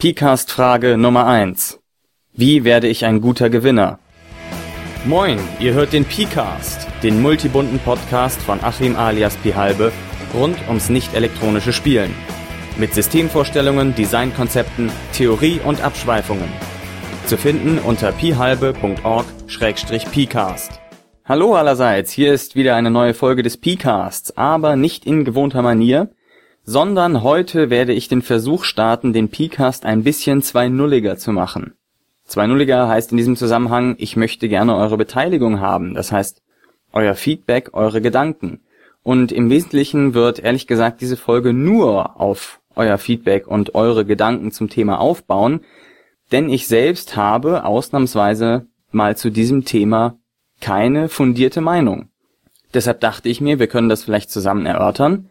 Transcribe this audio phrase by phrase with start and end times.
[0.00, 1.80] PCAST-Frage Nummer 1.
[2.32, 3.98] Wie werde ich ein guter Gewinner?
[5.04, 9.90] Moin, ihr hört den PCAST, den multibunten Podcast von Achim alias Pihalbe
[10.34, 12.14] rund ums nicht elektronische Spielen.
[12.76, 16.52] Mit Systemvorstellungen, Designkonzepten, Theorie und Abschweifungen.
[17.26, 20.80] Zu finden unter pihalbe.org-pcast.
[21.24, 26.12] Hallo allerseits, hier ist wieder eine neue Folge des PCasts, aber nicht in gewohnter Manier,
[26.70, 31.72] sondern heute werde ich den Versuch starten, den PCast ein bisschen zwei-nulliger zu machen.
[32.26, 36.42] Zwei-nulliger heißt in diesem Zusammenhang, ich möchte gerne eure Beteiligung haben, das heißt
[36.92, 38.60] euer Feedback, eure Gedanken.
[39.02, 44.52] Und im Wesentlichen wird ehrlich gesagt diese Folge nur auf euer Feedback und eure Gedanken
[44.52, 45.60] zum Thema aufbauen,
[46.32, 50.18] denn ich selbst habe ausnahmsweise mal zu diesem Thema
[50.60, 52.10] keine fundierte Meinung.
[52.74, 55.30] Deshalb dachte ich mir, wir können das vielleicht zusammen erörtern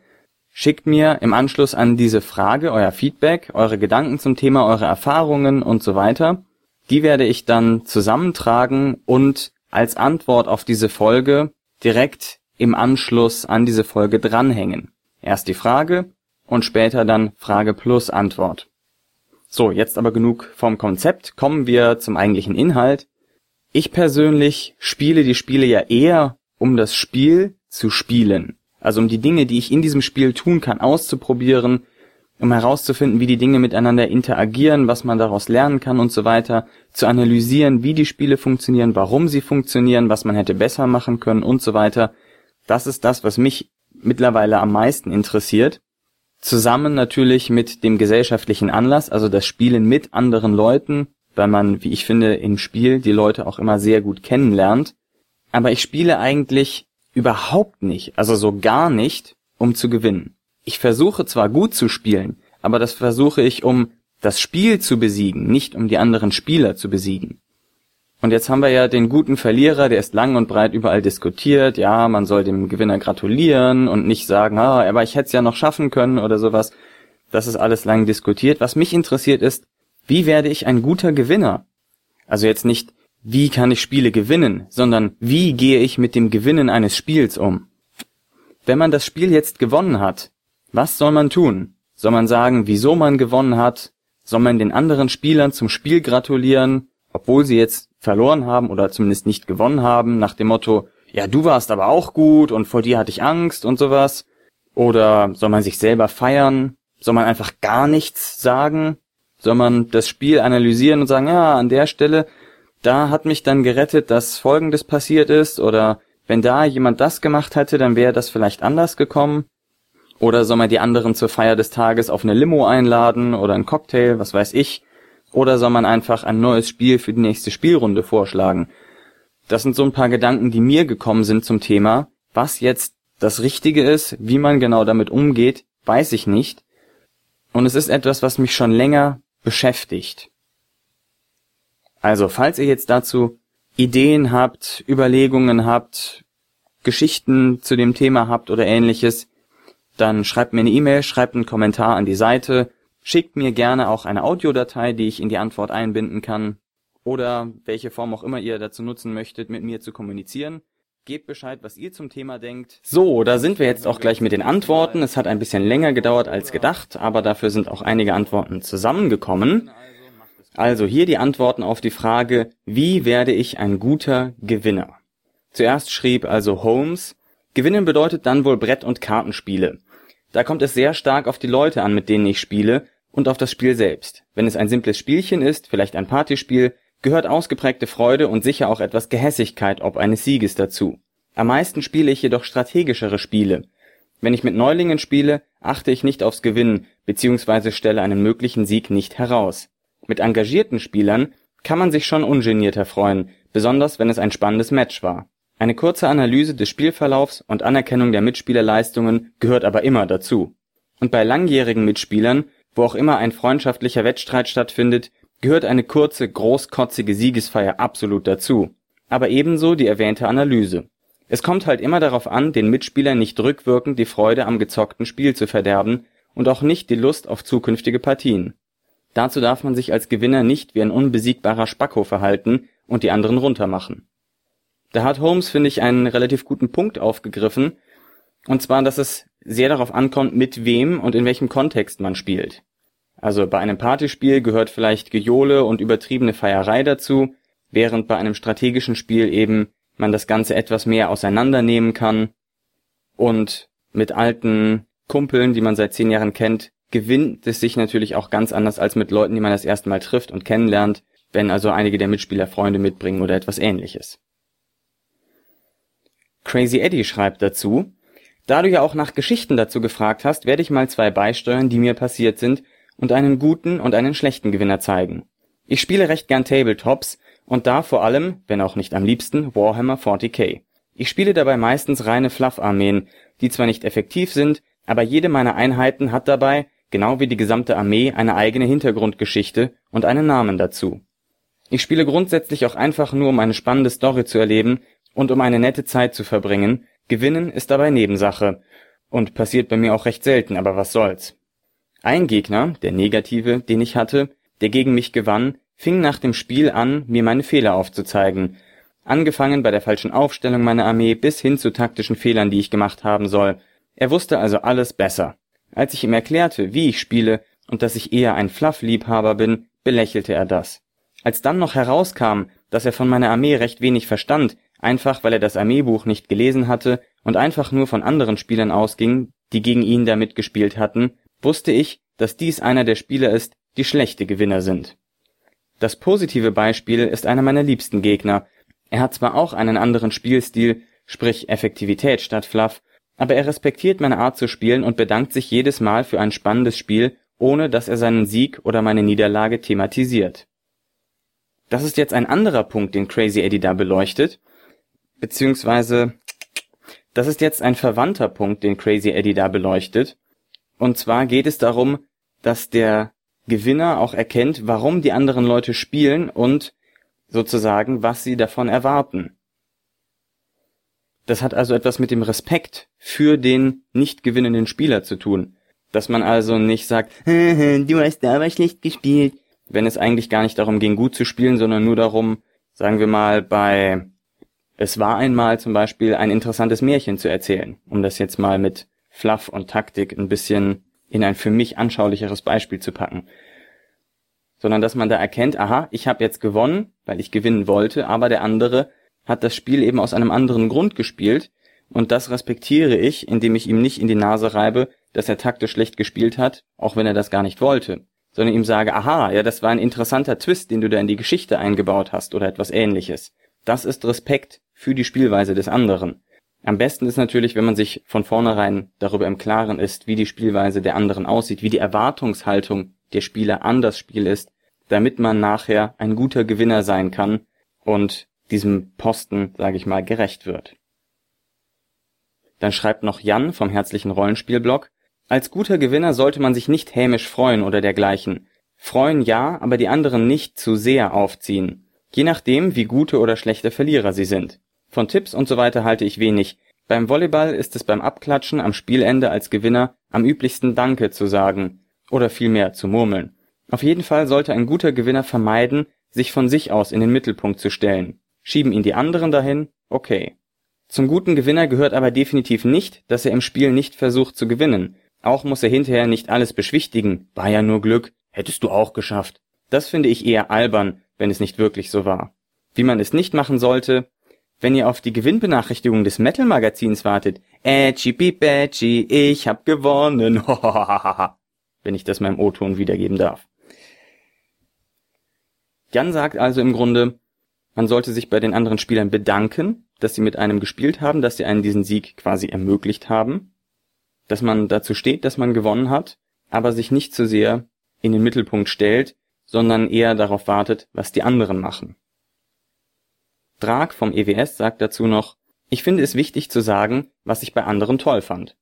[0.59, 5.61] Schickt mir im Anschluss an diese Frage euer Feedback, eure Gedanken zum Thema, eure Erfahrungen
[5.61, 6.43] und so weiter.
[6.89, 11.51] Die werde ich dann zusammentragen und als Antwort auf diese Folge
[11.83, 14.93] direkt im Anschluss an diese Folge dranhängen.
[15.21, 16.09] Erst die Frage
[16.47, 18.67] und später dann Frage plus Antwort.
[19.47, 21.35] So, jetzt aber genug vom Konzept.
[21.35, 23.05] Kommen wir zum eigentlichen Inhalt.
[23.73, 28.57] Ich persönlich spiele die Spiele ja eher, um das Spiel zu spielen.
[28.87, 31.81] Also um die Dinge, die ich in diesem Spiel tun kann, auszuprobieren,
[32.39, 36.67] um herauszufinden, wie die Dinge miteinander interagieren, was man daraus lernen kann und so weiter,
[36.93, 41.43] zu analysieren, wie die Spiele funktionieren, warum sie funktionieren, was man hätte besser machen können
[41.43, 42.13] und so weiter.
[42.65, 45.81] Das ist das, was mich mittlerweile am meisten interessiert.
[46.39, 51.91] Zusammen natürlich mit dem gesellschaftlichen Anlass, also das Spielen mit anderen Leuten, weil man, wie
[51.91, 54.95] ich finde, im Spiel die Leute auch immer sehr gut kennenlernt.
[55.51, 56.86] Aber ich spiele eigentlich
[57.17, 60.35] Überhaupt nicht, also so gar nicht, um zu gewinnen.
[60.63, 63.89] Ich versuche zwar gut zu spielen, aber das versuche ich, um
[64.21, 67.41] das Spiel zu besiegen, nicht um die anderen Spieler zu besiegen.
[68.21, 71.79] Und jetzt haben wir ja den guten Verlierer, der ist lang und breit überall diskutiert,
[71.79, 75.41] ja, man soll dem Gewinner gratulieren und nicht sagen, ah, aber ich hätte es ja
[75.41, 76.71] noch schaffen können oder sowas.
[77.31, 78.61] Das ist alles lang diskutiert.
[78.61, 79.65] Was mich interessiert ist,
[80.05, 81.65] wie werde ich ein guter Gewinner?
[82.27, 82.93] Also jetzt nicht,
[83.23, 87.67] wie kann ich Spiele gewinnen, sondern wie gehe ich mit dem Gewinnen eines Spiels um.
[88.65, 90.31] Wenn man das Spiel jetzt gewonnen hat,
[90.71, 91.75] was soll man tun?
[91.95, 93.93] Soll man sagen, wieso man gewonnen hat?
[94.23, 99.25] Soll man den anderen Spielern zum Spiel gratulieren, obwohl sie jetzt verloren haben oder zumindest
[99.25, 102.97] nicht gewonnen haben, nach dem Motto, ja, du warst aber auch gut und vor dir
[102.97, 104.25] hatte ich Angst und sowas?
[104.75, 106.75] Oder soll man sich selber feiern?
[106.99, 108.97] Soll man einfach gar nichts sagen?
[109.39, 112.27] Soll man das Spiel analysieren und sagen, ja, an der Stelle
[112.81, 117.55] da hat mich dann gerettet, dass Folgendes passiert ist oder wenn da jemand das gemacht
[117.55, 119.45] hätte, dann wäre das vielleicht anders gekommen.
[120.19, 123.65] Oder soll man die anderen zur Feier des Tages auf eine Limo einladen oder einen
[123.65, 124.83] Cocktail, was weiß ich.
[125.31, 128.69] Oder soll man einfach ein neues Spiel für die nächste Spielrunde vorschlagen.
[129.47, 132.07] Das sind so ein paar Gedanken, die mir gekommen sind zum Thema.
[132.33, 136.63] Was jetzt das Richtige ist, wie man genau damit umgeht, weiß ich nicht.
[137.53, 140.29] Und es ist etwas, was mich schon länger beschäftigt.
[142.07, 143.37] Also, falls ihr jetzt dazu
[143.75, 146.23] Ideen habt, Überlegungen habt,
[146.83, 149.27] Geschichten zu dem Thema habt oder ähnliches,
[149.97, 154.05] dann schreibt mir eine E-Mail, schreibt einen Kommentar an die Seite, schickt mir gerne auch
[154.05, 156.55] eine Audiodatei, die ich in die Antwort einbinden kann,
[157.03, 160.61] oder welche Form auch immer ihr dazu nutzen möchtet, mit mir zu kommunizieren.
[161.03, 162.79] Gebt Bescheid, was ihr zum Thema denkt.
[162.83, 165.03] So, da sind wir jetzt auch gleich mit den Antworten.
[165.03, 169.71] Es hat ein bisschen länger gedauert als gedacht, aber dafür sind auch einige Antworten zusammengekommen.
[170.57, 174.95] Also hier die Antworten auf die Frage, wie werde ich ein guter Gewinner?
[175.51, 177.15] Zuerst schrieb also Holmes,
[177.53, 179.77] Gewinnen bedeutet dann wohl Brett- und Kartenspiele.
[180.31, 183.37] Da kommt es sehr stark auf die Leute an, mit denen ich spiele, und auf
[183.37, 184.23] das Spiel selbst.
[184.33, 188.79] Wenn es ein simples Spielchen ist, vielleicht ein Partyspiel, gehört ausgeprägte Freude und sicher auch
[188.79, 190.99] etwas Gehässigkeit ob eines Sieges dazu.
[191.35, 193.65] Am meisten spiele ich jedoch strategischere Spiele.
[194.21, 197.69] Wenn ich mit Neulingen spiele, achte ich nicht aufs Gewinnen bzw.
[197.69, 199.69] stelle einen möglichen Sieg nicht heraus.
[200.07, 201.33] Mit engagierten Spielern
[201.63, 205.29] kann man sich schon ungeniert erfreuen, besonders wenn es ein spannendes Match war.
[205.59, 210.55] Eine kurze Analyse des Spielverlaufs und Anerkennung der Mitspielerleistungen gehört aber immer dazu.
[210.99, 215.11] Und bei langjährigen Mitspielern, wo auch immer ein freundschaftlicher Wettstreit stattfindet,
[215.41, 218.69] gehört eine kurze, großkotzige Siegesfeier absolut dazu.
[219.09, 220.89] Aber ebenso die erwähnte Analyse.
[221.27, 225.35] Es kommt halt immer darauf an, den Mitspielern nicht rückwirkend die Freude am gezockten Spiel
[225.35, 228.53] zu verderben und auch nicht die Lust auf zukünftige Partien
[229.17, 233.39] Dazu darf man sich als Gewinner nicht wie ein unbesiegbarer Spacko verhalten und die anderen
[233.39, 234.07] runtermachen.
[234.91, 237.77] Da hat Holmes, finde ich, einen relativ guten Punkt aufgegriffen,
[238.45, 242.61] und zwar, dass es sehr darauf ankommt, mit wem und in welchem Kontext man spielt.
[243.15, 247.33] Also bei einem Partyspiel gehört vielleicht Gejohle und übertriebene Feierei dazu,
[247.71, 252.29] während bei einem strategischen Spiel eben man das Ganze etwas mehr auseinandernehmen kann
[253.15, 258.29] und mit alten Kumpeln, die man seit zehn Jahren kennt, gewinnt es sich natürlich auch
[258.29, 261.69] ganz anders als mit Leuten, die man das erste Mal trifft und kennenlernt, wenn also
[261.69, 264.19] einige der Mitspieler Freunde mitbringen oder etwas ähnliches.
[266.43, 267.91] Crazy Eddie schreibt dazu,
[268.45, 271.79] da du ja auch nach Geschichten dazu gefragt hast, werde ich mal zwei beisteuern, die
[271.79, 272.63] mir passiert sind
[272.95, 275.27] und einen guten und einen schlechten Gewinner zeigen.
[275.65, 279.97] Ich spiele recht gern Tabletops und da vor allem, wenn auch nicht am liebsten, Warhammer
[279.97, 280.61] 40k.
[280.93, 283.09] Ich spiele dabei meistens reine Fluff-Armeen,
[283.41, 287.77] die zwar nicht effektiv sind, aber jede meiner Einheiten hat dabei, genau wie die gesamte
[287.77, 291.01] Armee, eine eigene Hintergrundgeschichte und einen Namen dazu.
[291.69, 294.79] Ich spiele grundsätzlich auch einfach nur, um eine spannende Story zu erleben
[295.13, 298.61] und um eine nette Zeit zu verbringen, gewinnen ist dabei Nebensache
[299.09, 301.35] und passiert bei mir auch recht selten, aber was soll's.
[302.03, 304.29] Ein Gegner, der negative, den ich hatte,
[304.61, 308.57] der gegen mich gewann, fing nach dem Spiel an, mir meine Fehler aufzuzeigen,
[309.03, 313.03] angefangen bei der falschen Aufstellung meiner Armee bis hin zu taktischen Fehlern, die ich gemacht
[313.03, 313.59] haben soll.
[313.95, 315.37] Er wusste also alles besser.
[315.73, 320.33] Als ich ihm erklärte, wie ich spiele und dass ich eher ein Fluff-Liebhaber bin, belächelte
[320.33, 320.81] er das.
[321.23, 325.39] Als dann noch herauskam, dass er von meiner Armee recht wenig verstand, einfach weil er
[325.39, 330.05] das Armeebuch nicht gelesen hatte und einfach nur von anderen Spielern ausging, die gegen ihn
[330.05, 334.97] da mitgespielt hatten, wusste ich, dass dies einer der Spieler ist, die schlechte Gewinner sind.
[335.79, 338.47] Das positive Beispiel ist einer meiner liebsten Gegner.
[338.89, 342.81] Er hat zwar auch einen anderen Spielstil, sprich Effektivität statt Fluff,
[343.17, 346.77] aber er respektiert meine Art zu spielen und bedankt sich jedes Mal für ein spannendes
[346.77, 350.47] Spiel, ohne dass er seinen Sieg oder meine Niederlage thematisiert.
[351.69, 354.39] Das ist jetzt ein anderer Punkt, den Crazy Eddie da beleuchtet,
[355.19, 356.13] beziehungsweise
[357.13, 360.17] das ist jetzt ein verwandter Punkt, den Crazy Eddie da beleuchtet.
[360.77, 362.05] Und zwar geht es darum,
[362.43, 363.11] dass der
[363.47, 366.75] Gewinner auch erkennt, warum die anderen Leute spielen und
[367.27, 369.36] sozusagen, was sie davon erwarten.
[371.27, 375.57] Das hat also etwas mit dem Respekt für den nicht gewinnenden Spieler zu tun.
[375.91, 379.33] Dass man also nicht sagt, du hast aber schlecht gespielt,
[379.67, 382.41] wenn es eigentlich gar nicht darum ging, gut zu spielen, sondern nur darum,
[382.73, 384.07] sagen wir mal, bei
[384.77, 388.87] Es war einmal zum Beispiel ein interessantes Märchen zu erzählen, um das jetzt mal mit
[389.09, 393.27] Fluff und Taktik ein bisschen in ein für mich anschaulicheres Beispiel zu packen.
[394.59, 398.29] Sondern dass man da erkennt, aha, ich habe jetzt gewonnen, weil ich gewinnen wollte, aber
[398.29, 398.91] der andere
[399.27, 401.51] hat das Spiel eben aus einem anderen Grund gespielt
[401.89, 405.71] und das respektiere ich, indem ich ihm nicht in die Nase reibe, dass er taktisch
[405.71, 409.43] schlecht gespielt hat, auch wenn er das gar nicht wollte, sondern ihm sage, aha, ja,
[409.43, 412.71] das war ein interessanter Twist, den du da in die Geschichte eingebaut hast oder etwas
[412.71, 413.33] ähnliches.
[413.65, 416.23] Das ist Respekt für die Spielweise des anderen.
[416.63, 420.25] Am besten ist natürlich, wenn man sich von vornherein darüber im Klaren ist, wie die
[420.25, 424.51] Spielweise der anderen aussieht, wie die Erwartungshaltung der Spieler an das Spiel ist,
[424.89, 427.41] damit man nachher ein guter Gewinner sein kann
[427.83, 430.75] und diesem Posten, sage ich mal, gerecht wird.
[432.59, 434.89] Dann schreibt noch Jan vom herzlichen Rollenspielblog,
[435.27, 438.47] als guter Gewinner sollte man sich nicht hämisch freuen oder dergleichen.
[438.75, 441.87] Freuen ja, aber die anderen nicht zu sehr aufziehen.
[442.13, 444.61] Je nachdem, wie gute oder schlechte Verlierer sie sind.
[444.87, 446.57] Von Tipps und so weiter halte ich wenig.
[446.87, 451.81] Beim Volleyball ist es beim Abklatschen am Spielende als Gewinner am üblichsten Danke zu sagen
[452.09, 453.35] oder vielmehr zu murmeln.
[453.69, 457.59] Auf jeden Fall sollte ein guter Gewinner vermeiden, sich von sich aus in den Mittelpunkt
[457.59, 458.21] zu stellen.
[458.49, 459.67] Schieben ihn die anderen dahin?
[459.89, 460.37] Okay.
[460.87, 464.95] Zum guten Gewinner gehört aber definitiv nicht, dass er im Spiel nicht versucht zu gewinnen.
[465.21, 467.27] Auch muss er hinterher nicht alles beschwichtigen.
[467.35, 468.13] War ja nur Glück.
[468.31, 469.41] Hättest du auch geschafft.
[469.69, 472.37] Das finde ich eher albern, wenn es nicht wirklich so war.
[472.73, 474.07] Wie man es nicht machen sollte,
[474.61, 477.41] wenn ihr auf die Gewinnbenachrichtigung des Metal Magazins wartet.
[477.63, 480.41] Edgy Badgy, ich hab gewonnen.
[481.83, 483.45] wenn ich das meinem O-Ton wiedergeben darf.
[485.91, 487.19] Jan sagt also im Grunde,
[487.77, 491.37] man sollte sich bei den anderen Spielern bedanken, dass sie mit einem gespielt haben, dass
[491.37, 493.53] sie einen diesen Sieg quasi ermöglicht haben,
[494.27, 496.17] dass man dazu steht, dass man gewonnen hat,
[496.49, 497.69] aber sich nicht zu sehr
[498.01, 499.15] in den Mittelpunkt stellt,
[499.45, 501.95] sondern eher darauf wartet, was die anderen machen.
[503.59, 505.37] Drag vom EWS sagt dazu noch,
[505.69, 508.57] ich finde es wichtig zu sagen, was ich bei anderen toll fand.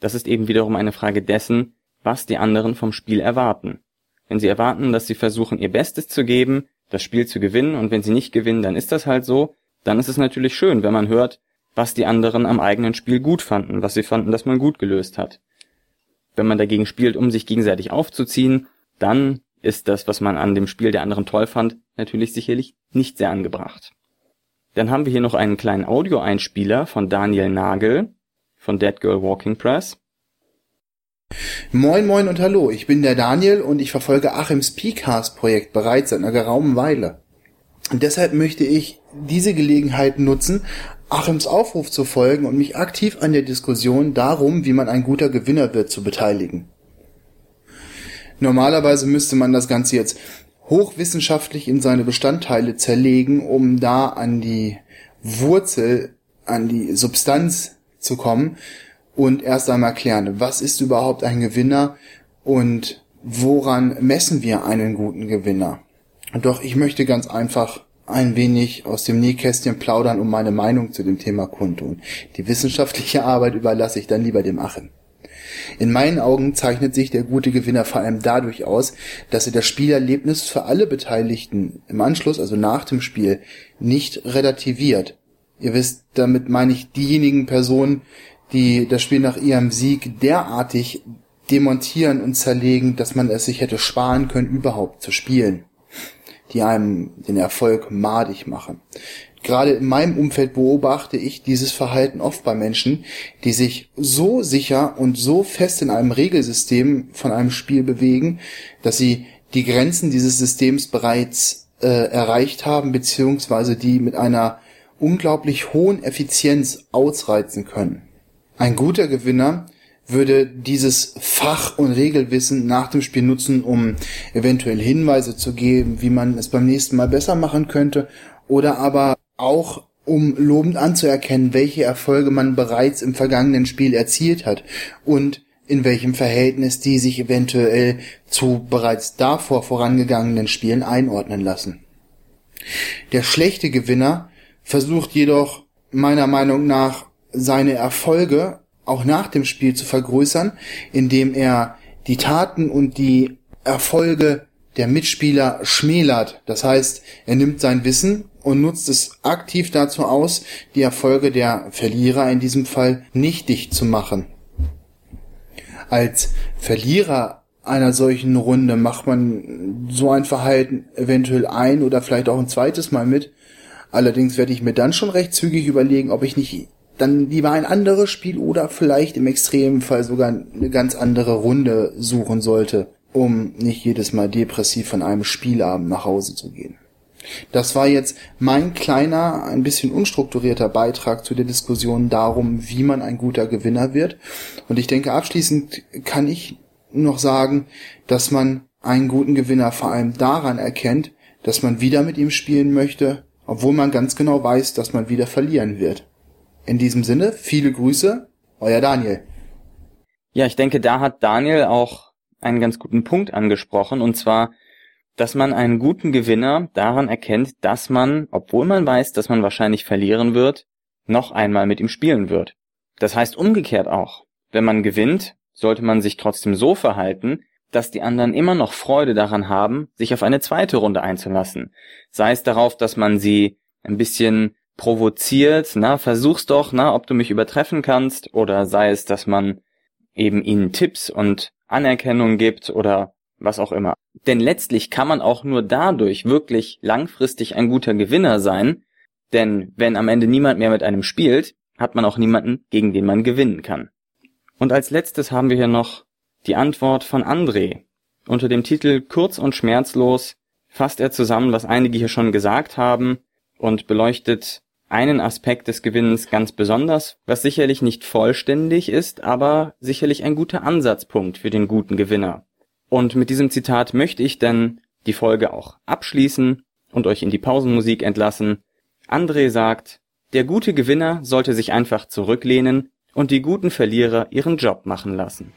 [0.00, 3.78] Das ist eben wiederum eine Frage dessen, was die anderen vom Spiel erwarten.
[4.26, 7.90] Wenn sie erwarten, dass sie versuchen, ihr Bestes zu geben, das Spiel zu gewinnen, und
[7.90, 10.92] wenn sie nicht gewinnen, dann ist das halt so, dann ist es natürlich schön, wenn
[10.92, 11.40] man hört,
[11.74, 15.18] was die anderen am eigenen Spiel gut fanden, was sie fanden, dass man gut gelöst
[15.18, 15.40] hat.
[16.36, 18.66] Wenn man dagegen spielt, um sich gegenseitig aufzuziehen,
[18.98, 23.18] dann ist das, was man an dem Spiel der anderen toll fand, natürlich sicherlich nicht
[23.18, 23.92] sehr angebracht.
[24.74, 28.14] Dann haben wir hier noch einen kleinen Audioeinspieler von Daniel Nagel
[28.56, 29.99] von Dead Girl Walking Press.
[31.72, 36.10] Moin moin und hallo, ich bin der Daniel und ich verfolge Achims Pcast Projekt bereits
[36.10, 37.20] seit einer geraumen Weile.
[37.92, 40.62] Und deshalb möchte ich diese Gelegenheit nutzen,
[41.10, 45.28] Achims Aufruf zu folgen und mich aktiv an der Diskussion darum, wie man ein guter
[45.28, 46.68] Gewinner wird, zu beteiligen.
[48.40, 50.18] Normalerweise müsste man das Ganze jetzt
[50.68, 54.78] hochwissenschaftlich in seine Bestandteile zerlegen, um da an die
[55.22, 58.56] Wurzel, an die Substanz zu kommen
[59.20, 61.98] und erst einmal klären, was ist überhaupt ein Gewinner
[62.42, 65.80] und woran messen wir einen guten Gewinner.
[66.40, 71.02] Doch ich möchte ganz einfach ein wenig aus dem Nähkästchen plaudern, um meine Meinung zu
[71.02, 72.00] dem Thema kundtun.
[72.38, 74.88] Die wissenschaftliche Arbeit überlasse ich dann lieber dem Achen.
[75.78, 78.94] In meinen Augen zeichnet sich der gute Gewinner vor allem dadurch aus,
[79.28, 83.40] dass er das Spielerlebnis für alle Beteiligten im Anschluss, also nach dem Spiel,
[83.80, 85.18] nicht relativiert.
[85.60, 88.00] Ihr wisst, damit meine ich diejenigen Personen,
[88.52, 91.02] die das Spiel nach ihrem Sieg derartig
[91.50, 95.64] demontieren und zerlegen, dass man es sich hätte sparen können, überhaupt zu spielen,
[96.52, 98.80] die einem den Erfolg madig machen.
[99.42, 103.04] Gerade in meinem Umfeld beobachte ich dieses Verhalten oft bei Menschen,
[103.42, 108.40] die sich so sicher und so fest in einem Regelsystem von einem Spiel bewegen,
[108.82, 114.60] dass sie die Grenzen dieses Systems bereits äh, erreicht haben, beziehungsweise die mit einer
[114.98, 118.09] unglaublich hohen Effizienz ausreizen können.
[118.60, 119.64] Ein guter Gewinner
[120.06, 123.96] würde dieses Fach- und Regelwissen nach dem Spiel nutzen, um
[124.34, 128.08] eventuell Hinweise zu geben, wie man es beim nächsten Mal besser machen könnte,
[128.48, 134.62] oder aber auch um lobend anzuerkennen, welche Erfolge man bereits im vergangenen Spiel erzielt hat
[135.06, 141.80] und in welchem Verhältnis die sich eventuell zu bereits davor vorangegangenen Spielen einordnen lassen.
[143.12, 144.28] Der schlechte Gewinner
[144.62, 150.52] versucht jedoch meiner Meinung nach seine Erfolge auch nach dem Spiel zu vergrößern,
[150.92, 154.46] indem er die Taten und die Erfolge
[154.76, 156.42] der Mitspieler schmälert.
[156.46, 160.44] Das heißt, er nimmt sein Wissen und nutzt es aktiv dazu aus,
[160.74, 164.26] die Erfolge der Verlierer in diesem Fall nichtig zu machen.
[165.88, 172.38] Als Verlierer einer solchen Runde macht man so ein Verhalten eventuell ein oder vielleicht auch
[172.38, 173.32] ein zweites Mal mit.
[173.92, 176.68] Allerdings werde ich mir dann schon recht zügig überlegen, ob ich nicht
[177.00, 181.92] dann lieber ein anderes Spiel oder vielleicht im extremen Fall sogar eine ganz andere Runde
[181.96, 186.76] suchen sollte, um nicht jedes Mal depressiv von einem Spielabend nach Hause zu gehen.
[187.52, 193.02] Das war jetzt mein kleiner, ein bisschen unstrukturierter Beitrag zu der Diskussion darum, wie man
[193.02, 194.16] ein guter Gewinner wird.
[194.68, 196.58] Und ich denke, abschließend kann ich
[196.92, 197.66] noch sagen,
[198.06, 202.72] dass man einen guten Gewinner vor allem daran erkennt, dass man wieder mit ihm spielen
[202.72, 206.09] möchte, obwohl man ganz genau weiß, dass man wieder verlieren wird.
[206.70, 208.28] In diesem Sinne, viele Grüße,
[208.60, 209.24] euer Daniel.
[210.30, 214.52] Ja, ich denke, da hat Daniel auch einen ganz guten Punkt angesprochen, und zwar,
[215.16, 219.84] dass man einen guten Gewinner daran erkennt, dass man, obwohl man weiß, dass man wahrscheinlich
[219.84, 220.68] verlieren wird,
[221.06, 222.54] noch einmal mit ihm spielen wird.
[223.00, 224.26] Das heißt umgekehrt auch.
[224.52, 227.40] Wenn man gewinnt, sollte man sich trotzdem so verhalten,
[227.72, 231.74] dass die anderen immer noch Freude daran haben, sich auf eine zweite Runde einzulassen.
[232.12, 237.14] Sei es darauf, dass man sie ein bisschen provoziert, na, versuch's doch, na, ob du
[237.14, 239.60] mich übertreffen kannst, oder sei es, dass man
[240.14, 243.94] eben ihnen Tipps und Anerkennung gibt oder was auch immer.
[244.26, 248.84] Denn letztlich kann man auch nur dadurch wirklich langfristig ein guter Gewinner sein,
[249.32, 253.06] denn wenn am Ende niemand mehr mit einem spielt, hat man auch niemanden, gegen den
[253.06, 253.90] man gewinnen kann.
[254.58, 256.04] Und als letztes haben wir hier noch
[256.46, 257.84] die Antwort von André.
[258.26, 260.36] Unter dem Titel Kurz und schmerzlos
[260.68, 263.18] fasst er zusammen, was einige hier schon gesagt haben
[263.60, 270.24] und beleuchtet einen Aspekt des Gewinnens ganz besonders, was sicherlich nicht vollständig ist, aber sicherlich
[270.24, 272.46] ein guter Ansatzpunkt für den guten Gewinner.
[272.88, 276.62] Und mit diesem Zitat möchte ich dann die Folge auch abschließen
[276.92, 278.64] und euch in die Pausenmusik entlassen.
[279.06, 280.00] André sagt,
[280.32, 285.52] der gute Gewinner sollte sich einfach zurücklehnen und die guten Verlierer ihren Job machen lassen.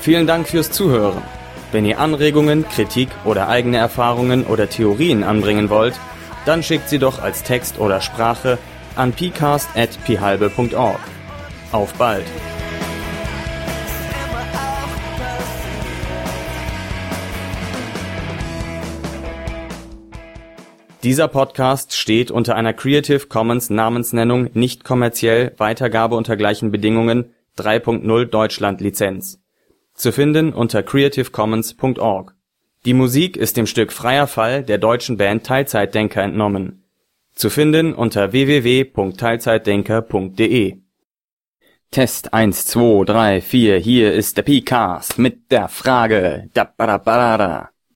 [0.00, 1.22] Vielen Dank fürs Zuhören.
[1.72, 5.98] Wenn ihr Anregungen, Kritik oder eigene Erfahrungen oder Theorien anbringen wollt,
[6.44, 8.58] dann schickt sie doch als Text oder Sprache
[8.94, 11.00] an pcast.phalbe.org.
[11.72, 12.24] Auf bald!
[21.02, 28.24] Dieser Podcast steht unter einer Creative Commons Namensnennung nicht kommerziell Weitergabe unter gleichen Bedingungen 3.0
[28.24, 29.40] Deutschland Lizenz.
[29.96, 32.36] Zu finden unter creativecommons.org
[32.86, 36.84] die Musik ist dem Stück Freier Fall der deutschen Band Teilzeitdenker entnommen.
[37.34, 40.76] Zu finden unter www.teilzeitdenker.de
[41.90, 46.48] Test 1, 2, 3, 4, hier ist der P-Cast mit der Frage.
[46.54, 47.70] Da, ba, da, ba, da, da.